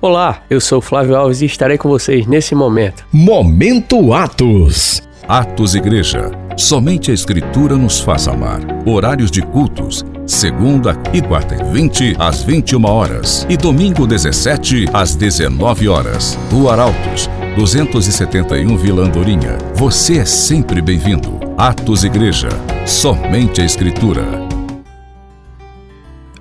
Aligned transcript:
Olá, 0.00 0.42
eu 0.50 0.60
sou 0.60 0.80
Flávio 0.80 1.16
Alves 1.16 1.40
e 1.40 1.46
estarei 1.46 1.78
com 1.78 1.88
vocês 1.88 2.26
nesse 2.26 2.54
momento. 2.54 3.06
Momento 3.12 4.12
Atos. 4.12 5.02
Atos 5.26 5.74
Igreja. 5.74 6.30
Somente 6.56 7.10
a 7.10 7.14
Escritura 7.14 7.76
nos 7.76 8.00
faz 8.00 8.28
amar. 8.28 8.60
Horários 8.86 9.30
de 9.30 9.40
cultos. 9.40 10.04
Segunda 10.26 11.00
e 11.12 11.22
quarta 11.22 11.54
e 11.54 11.72
20 11.72 12.16
às 12.18 12.42
21 12.42 12.84
horas. 12.84 13.46
E 13.48 13.56
domingo 13.56 14.06
17 14.06 14.86
às 14.92 15.14
19 15.14 15.88
horas. 15.88 16.38
Do 16.50 16.68
Arautos, 16.68 17.30
271 17.56 18.76
Vila 18.76 19.04
Andorinha. 19.04 19.56
Você 19.74 20.18
é 20.18 20.24
sempre 20.24 20.82
bem-vindo. 20.82 21.38
Atos 21.56 22.04
Igreja. 22.04 22.48
Somente 22.84 23.62
a 23.62 23.64
Escritura. 23.64 24.22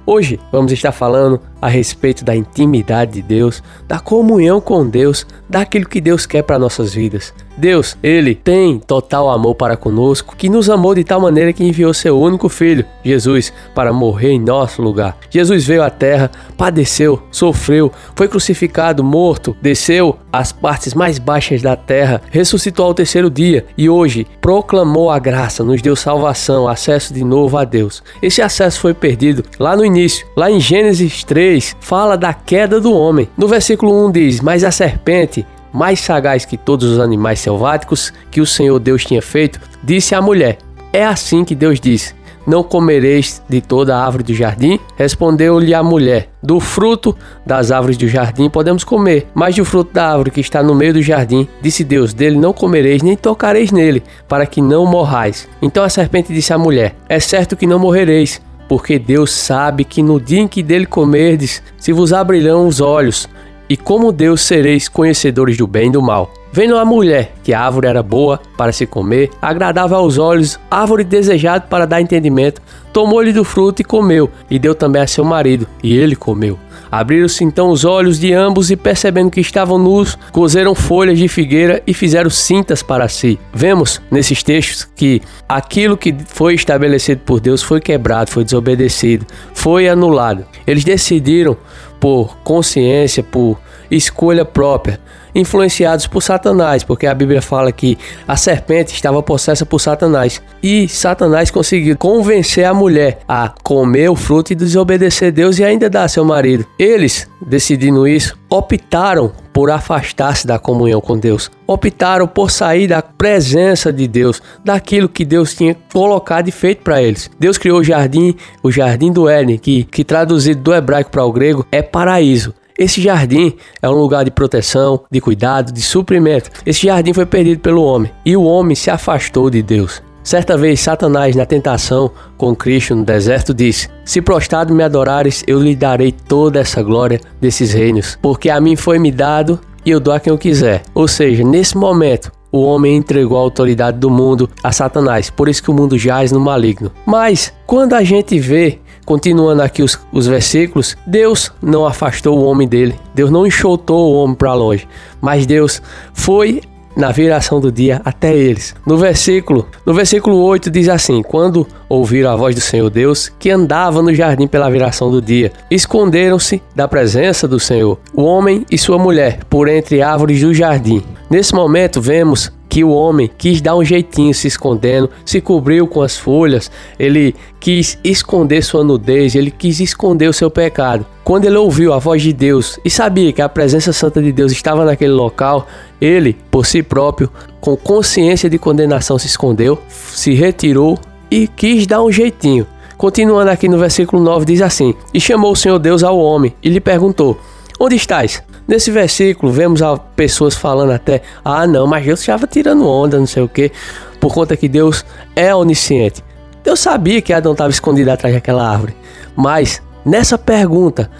Hoje 0.05 0.37
vamos 0.51 0.71
estar 0.73 0.91
falando 0.91 1.39
a 1.63 1.69
respeito 1.69 2.25
da 2.25 2.35
intimidade 2.35 3.13
de 3.13 3.21
Deus, 3.21 3.63
da 3.87 3.97
comunhão 3.97 4.59
com 4.59 4.85
Deus, 4.85 5.25
daquilo 5.49 5.87
que 5.87 6.01
Deus 6.01 6.25
quer 6.25 6.41
para 6.41 6.59
nossas 6.59 6.93
vidas. 6.93 7.33
Deus, 7.55 7.95
ele 8.01 8.33
tem 8.33 8.79
total 8.79 9.29
amor 9.29 9.53
para 9.53 9.77
conosco, 9.77 10.35
que 10.35 10.49
nos 10.49 10.71
amou 10.71 10.95
de 10.95 11.03
tal 11.03 11.21
maneira 11.21 11.53
que 11.53 11.63
enviou 11.63 11.93
seu 11.93 12.19
único 12.19 12.49
filho, 12.49 12.83
Jesus, 13.05 13.53
para 13.75 13.93
morrer 13.93 14.31
em 14.31 14.39
nosso 14.39 14.81
lugar. 14.81 15.15
Jesus 15.29 15.63
veio 15.63 15.83
à 15.83 15.89
terra, 15.89 16.31
padeceu, 16.57 17.21
sofreu, 17.31 17.91
foi 18.15 18.27
crucificado, 18.27 19.03
morto, 19.03 19.55
desceu 19.61 20.17
às 20.31 20.51
partes 20.51 20.95
mais 20.95 21.19
baixas 21.19 21.61
da 21.61 21.75
terra, 21.75 22.21
ressuscitou 22.31 22.87
ao 22.87 22.93
terceiro 22.93 23.29
dia 23.29 23.65
e 23.77 23.87
hoje 23.87 24.25
proclamou 24.41 25.11
a 25.11 25.19
graça, 25.19 25.63
nos 25.63 25.81
deu 25.81 25.95
salvação, 25.95 26.67
acesso 26.67 27.13
de 27.13 27.23
novo 27.23 27.55
a 27.55 27.63
Deus. 27.63 28.03
Esse 28.21 28.41
acesso 28.41 28.79
foi 28.79 28.95
perdido 28.95 29.45
lá 29.59 29.77
no 29.77 29.85
início, 29.85 30.25
lá 30.35 30.49
em 30.49 30.59
Gênesis 30.59 31.23
3 31.23 31.52
3 31.53 31.75
fala 31.79 32.17
da 32.17 32.33
queda 32.33 32.81
do 32.81 32.93
homem. 32.93 33.29
No 33.37 33.47
versículo 33.47 34.05
1 34.07 34.11
diz: 34.11 34.41
Mas 34.41 34.63
a 34.63 34.71
serpente, 34.71 35.45
mais 35.71 35.99
sagaz 35.99 36.45
que 36.45 36.57
todos 36.57 36.89
os 36.89 36.99
animais 36.99 37.39
selváticos 37.39 38.11
que 38.31 38.41
o 38.41 38.45
Senhor 38.45 38.79
Deus 38.79 39.05
tinha 39.05 39.21
feito, 39.21 39.59
disse 39.83 40.15
à 40.15 40.21
mulher: 40.21 40.57
É 40.91 41.05
assim 41.05 41.45
que 41.45 41.53
Deus 41.53 41.79
disse: 41.79 42.15
Não 42.47 42.63
comereis 42.63 43.41
de 43.47 43.61
toda 43.61 43.95
a 43.95 44.03
árvore 44.03 44.23
do 44.23 44.33
jardim? 44.33 44.79
Respondeu-lhe 44.97 45.75
a 45.75 45.83
mulher: 45.83 46.29
Do 46.41 46.59
fruto 46.59 47.15
das 47.45 47.69
árvores 47.69 47.97
do 47.97 48.07
jardim 48.07 48.49
podemos 48.49 48.83
comer, 48.83 49.27
mas 49.35 49.55
do 49.55 49.63
fruto 49.63 49.93
da 49.93 50.09
árvore 50.09 50.31
que 50.31 50.41
está 50.41 50.63
no 50.63 50.73
meio 50.73 50.93
do 50.93 51.03
jardim, 51.03 51.47
disse 51.61 51.83
Deus: 51.83 52.15
Dele 52.15 52.37
não 52.37 52.51
comereis 52.51 53.03
nem 53.03 53.15
tocareis 53.15 53.71
nele, 53.71 54.01
para 54.27 54.47
que 54.47 54.59
não 54.59 54.87
morrais. 54.87 55.47
Então 55.61 55.83
a 55.83 55.89
serpente 55.89 56.33
disse 56.33 56.51
à 56.51 56.57
mulher: 56.57 56.95
É 57.07 57.19
certo 57.19 57.55
que 57.55 57.67
não 57.67 57.77
morrereis 57.77 58.41
porque 58.67 58.97
Deus 58.99 59.31
sabe 59.31 59.83
que 59.83 60.01
no 60.01 60.19
dia 60.19 60.39
em 60.39 60.47
que 60.47 60.63
dele 60.63 60.85
comerdes, 60.85 61.61
se 61.77 61.91
vos 61.91 62.13
abrirão 62.13 62.67
os 62.67 62.81
olhos, 62.81 63.27
e 63.69 63.77
como 63.77 64.11
Deus 64.11 64.41
sereis 64.41 64.87
conhecedores 64.87 65.57
do 65.57 65.67
bem 65.67 65.87
e 65.87 65.91
do 65.91 66.01
mal. 66.01 66.31
Vendo 66.55 66.77
a 66.77 66.85
mulher 66.85 67.33
que 67.43 67.51
a 67.51 67.61
árvore 67.61 67.87
era 67.87 68.03
boa 68.03 68.39
para 68.55 68.71
se 68.71 68.85
comer, 68.85 69.31
agradável 69.41 69.97
aos 69.97 70.19
olhos, 70.19 70.59
árvore 70.69 71.03
desejada 71.03 71.65
para 71.67 71.87
dar 71.87 71.99
entendimento, 71.99 72.61
tomou-lhe 72.93 73.33
do 73.33 73.43
fruto 73.43 73.81
e 73.81 73.83
comeu, 73.83 74.29
e 74.51 74.59
deu 74.59 74.75
também 74.75 75.01
a 75.01 75.07
seu 75.07 75.25
marido, 75.25 75.67
e 75.81 75.97
ele 75.97 76.15
comeu. 76.15 76.59
Abriram-se 76.91 77.43
então 77.43 77.71
os 77.71 77.83
olhos 77.83 78.19
de 78.19 78.33
ambos 78.33 78.69
e, 78.69 78.75
percebendo 78.75 79.31
que 79.31 79.41
estavam 79.41 79.79
nus, 79.79 80.15
cozeram 80.31 80.75
folhas 80.75 81.17
de 81.17 81.27
figueira 81.27 81.81
e 81.87 81.93
fizeram 81.93 82.29
cintas 82.29 82.83
para 82.83 83.09
si. 83.09 83.39
Vemos 83.51 83.99
nesses 84.11 84.43
textos 84.43 84.87
que 84.95 85.23
aquilo 85.49 85.97
que 85.97 86.15
foi 86.27 86.53
estabelecido 86.53 87.21
por 87.21 87.39
Deus 87.39 87.63
foi 87.63 87.81
quebrado, 87.81 88.29
foi 88.29 88.43
desobedecido, 88.43 89.25
foi 89.55 89.89
anulado. 89.89 90.45
Eles 90.67 90.83
decidiram 90.83 91.57
por 91.99 92.37
consciência, 92.43 93.23
por 93.23 93.57
escolha 93.89 94.45
própria, 94.45 94.99
influenciados 95.35 96.07
por 96.07 96.21
Satanás, 96.21 96.83
porque 96.83 97.07
a 97.07 97.13
Bíblia 97.13 97.41
fala 97.41 97.71
que 97.71 97.97
a 98.27 98.37
serpente 98.37 98.93
estava 98.93 99.21
possessa 99.21 99.65
por 99.65 99.79
Satanás 99.79 100.41
e 100.61 100.87
Satanás 100.87 101.49
conseguiu 101.51 101.97
convencer 101.97 102.65
a 102.65 102.73
mulher 102.73 103.19
a 103.27 103.53
comer 103.63 104.09
o 104.09 104.15
fruto 104.15 104.53
e 104.53 104.55
desobedecer 104.55 105.31
Deus 105.31 105.59
e 105.59 105.63
ainda 105.63 105.89
dar 105.89 106.03
a 106.03 106.07
seu 106.07 106.23
marido. 106.25 106.65
Eles, 106.77 107.27
decidindo 107.41 108.07
isso, 108.07 108.37
optaram 108.49 109.31
por 109.53 109.69
afastar-se 109.69 110.47
da 110.47 110.57
comunhão 110.57 110.99
com 110.99 111.17
Deus, 111.17 111.51
optaram 111.67 112.27
por 112.27 112.49
sair 112.49 112.87
da 112.87 113.01
presença 113.01 113.93
de 113.93 114.07
Deus, 114.07 114.41
daquilo 114.65 115.07
que 115.07 115.23
Deus 115.23 115.53
tinha 115.53 115.75
colocado 115.93 116.47
e 116.47 116.51
feito 116.51 116.83
para 116.83 117.01
eles. 117.01 117.29
Deus 117.39 117.57
criou 117.57 117.79
o 117.79 117.83
jardim, 117.83 118.35
o 118.63 118.71
jardim 118.71 119.11
do 119.11 119.29
Éden, 119.29 119.59
que, 119.59 119.83
que 119.83 120.03
traduzido 120.03 120.61
do 120.61 120.73
hebraico 120.73 121.11
para 121.11 121.23
o 121.23 121.31
grego 121.31 121.65
é 121.71 121.83
paraíso. 121.83 122.53
Esse 122.77 123.01
jardim 123.01 123.53
é 123.81 123.89
um 123.89 123.93
lugar 123.93 124.25
de 124.25 124.31
proteção, 124.31 125.03
de 125.11 125.21
cuidado, 125.21 125.71
de 125.71 125.81
suprimento. 125.81 126.49
Esse 126.65 126.87
jardim 126.87 127.13
foi 127.13 127.25
perdido 127.25 127.59
pelo 127.59 127.83
homem 127.83 128.11
e 128.25 128.35
o 128.35 128.43
homem 128.43 128.75
se 128.75 128.89
afastou 128.89 129.49
de 129.49 129.61
Deus. 129.61 130.01
Certa 130.23 130.57
vez, 130.57 130.79
Satanás, 130.79 131.35
na 131.35 131.45
tentação 131.45 132.09
com 132.37 132.55
Cristo 132.55 132.95
no 132.95 133.03
deserto, 133.03 133.53
disse: 133.53 133.89
Se 134.05 134.21
prostrado 134.21 134.73
me 134.73 134.81
adorares, 134.81 135.43
eu 135.45 135.61
lhe 135.61 135.75
darei 135.75 136.13
toda 136.13 136.61
essa 136.61 136.81
glória 136.81 137.19
desses 137.41 137.73
reinos, 137.73 138.17
porque 138.21 138.49
a 138.49 138.59
mim 138.59 138.75
foi 138.75 138.97
me 138.97 139.11
dado 139.11 139.59
e 139.85 139.91
eu 139.91 139.99
dou 139.99 140.13
a 140.13 140.19
quem 140.19 140.31
eu 140.31 140.37
quiser. 140.37 140.83
Ou 140.95 141.09
seja, 141.09 141.43
nesse 141.43 141.77
momento, 141.77 142.31
o 142.53 142.61
homem 142.61 142.95
entregou 142.95 143.37
a 143.37 143.41
autoridade 143.41 143.97
do 143.97 144.09
mundo 144.09 144.49
a 144.63 144.71
Satanás, 144.71 145.29
por 145.29 145.49
isso 145.49 145.61
que 145.61 145.71
o 145.71 145.73
mundo 145.73 145.97
jaz 145.97 146.31
no 146.31 146.39
maligno. 146.39 146.91
Mas, 147.05 147.51
quando 147.65 147.93
a 147.93 148.03
gente 148.03 148.39
vê 148.39 148.79
Continuando 149.05 149.61
aqui 149.61 149.83
os, 149.83 149.99
os 150.11 150.27
versículos, 150.27 150.95
Deus 151.05 151.51
não 151.61 151.85
afastou 151.85 152.39
o 152.39 152.45
homem 152.45 152.67
dele, 152.67 152.95
Deus 153.13 153.29
não 153.29 153.45
enxotou 153.45 154.13
o 154.13 154.23
homem 154.23 154.35
para 154.35 154.53
longe, 154.53 154.87
mas 155.21 155.45
Deus 155.45 155.81
foi 156.13 156.61
na 156.95 157.11
viração 157.11 157.59
do 157.59 157.71
dia 157.71 158.01
até 158.05 158.35
eles. 158.35 158.75
No 158.85 158.97
versículo, 158.97 159.67
no 159.85 159.93
versículo 159.93 160.37
8 160.37 160.69
diz 160.69 160.87
assim: 160.89 161.21
Quando 161.21 161.67
ouviram 161.89 162.31
a 162.31 162.35
voz 162.35 162.55
do 162.55 162.61
Senhor 162.61 162.89
Deus, 162.89 163.29
que 163.39 163.49
andava 163.49 164.01
no 164.01 164.13
jardim 164.13 164.47
pela 164.47 164.69
viração 164.69 165.09
do 165.09 165.21
dia, 165.21 165.51
esconderam-se 165.69 166.61
da 166.75 166.87
presença 166.87 167.47
do 167.47 167.59
Senhor, 167.59 167.99
o 168.13 168.23
homem 168.23 168.65
e 168.69 168.77
sua 168.77 168.97
mulher, 168.97 169.39
por 169.49 169.67
entre 169.67 170.01
árvores 170.01 170.41
do 170.41 170.53
jardim. 170.53 171.03
Nesse 171.29 171.53
momento 171.53 172.01
vemos 172.01 172.51
que 172.73 172.83
o 172.83 172.89
homem 172.89 173.29
quis 173.37 173.61
dar 173.61 173.75
um 173.75 173.85
jeitinho 173.85 174.33
se 174.33 174.47
escondendo, 174.47 175.07
se 175.23 175.39
cobriu 175.39 175.85
com 175.85 176.01
as 176.01 176.17
folhas, 176.17 176.71
ele 176.97 177.35
quis 177.59 177.99
esconder 178.03 178.63
sua 178.63 178.83
nudez, 178.83 179.35
ele 179.35 179.51
quis 179.51 179.79
esconder 179.79 180.27
o 180.27 180.33
seu 180.33 180.49
pecado. 180.49 181.05
Quando 181.23 181.45
ele 181.45 181.55
ouviu 181.55 181.93
a 181.93 181.99
voz 181.99 182.23
de 182.23 182.33
Deus 182.33 182.79
e 182.83 182.89
sabia 182.89 183.31
que 183.31 183.43
a 183.43 183.47
presença 183.47 183.93
santa 183.93 184.23
de 184.23 184.31
Deus 184.31 184.51
estava 184.51 184.83
naquele 184.85 185.13
local, 185.13 185.67
ele, 186.01 186.35
por 186.49 186.65
si 186.65 186.81
próprio, 186.81 187.29
com 187.61 187.77
consciência 187.77 188.49
de 188.49 188.57
condenação, 188.57 189.19
se 189.19 189.27
escondeu, 189.27 189.77
se 189.87 190.33
retirou 190.33 190.97
e 191.29 191.47
quis 191.47 191.85
dar 191.85 192.01
um 192.01 192.11
jeitinho. 192.11 192.65
Continuando 192.97 193.51
aqui 193.51 193.69
no 193.69 193.77
versículo 193.77 194.23
9, 194.23 194.47
diz 194.47 194.63
assim: 194.63 194.95
E 195.13 195.21
chamou 195.21 195.51
o 195.51 195.55
Senhor 195.55 195.77
Deus 195.77 196.03
ao 196.03 196.17
homem 196.17 196.55
e 196.63 196.69
lhe 196.69 196.79
perguntou: 196.79 197.37
Onde 197.79 197.95
estás? 197.95 198.43
Nesse 198.67 198.91
versículo, 198.91 199.51
vemos 199.51 199.81
pessoas 200.15 200.55
falando 200.55 200.91
até: 200.91 201.21
ah, 201.43 201.67
não, 201.67 201.85
mas 201.85 202.05
Deus 202.05 202.19
estava 202.19 202.47
tirando 202.47 202.87
onda, 202.87 203.19
não 203.19 203.27
sei 203.27 203.43
o 203.43 203.49
que, 203.49 203.71
por 204.19 204.33
conta 204.33 204.55
que 204.55 204.67
Deus 204.67 205.05
é 205.35 205.53
onisciente. 205.53 206.23
Deus 206.63 206.79
sabia 206.79 207.21
que 207.21 207.33
Adão 207.33 207.51
estava 207.51 207.71
escondido 207.71 208.09
atrás 208.09 208.33
daquela 208.33 208.69
árvore, 208.69 208.95
mas 209.35 209.81
nessa 210.05 210.37
pergunta, 210.37 211.11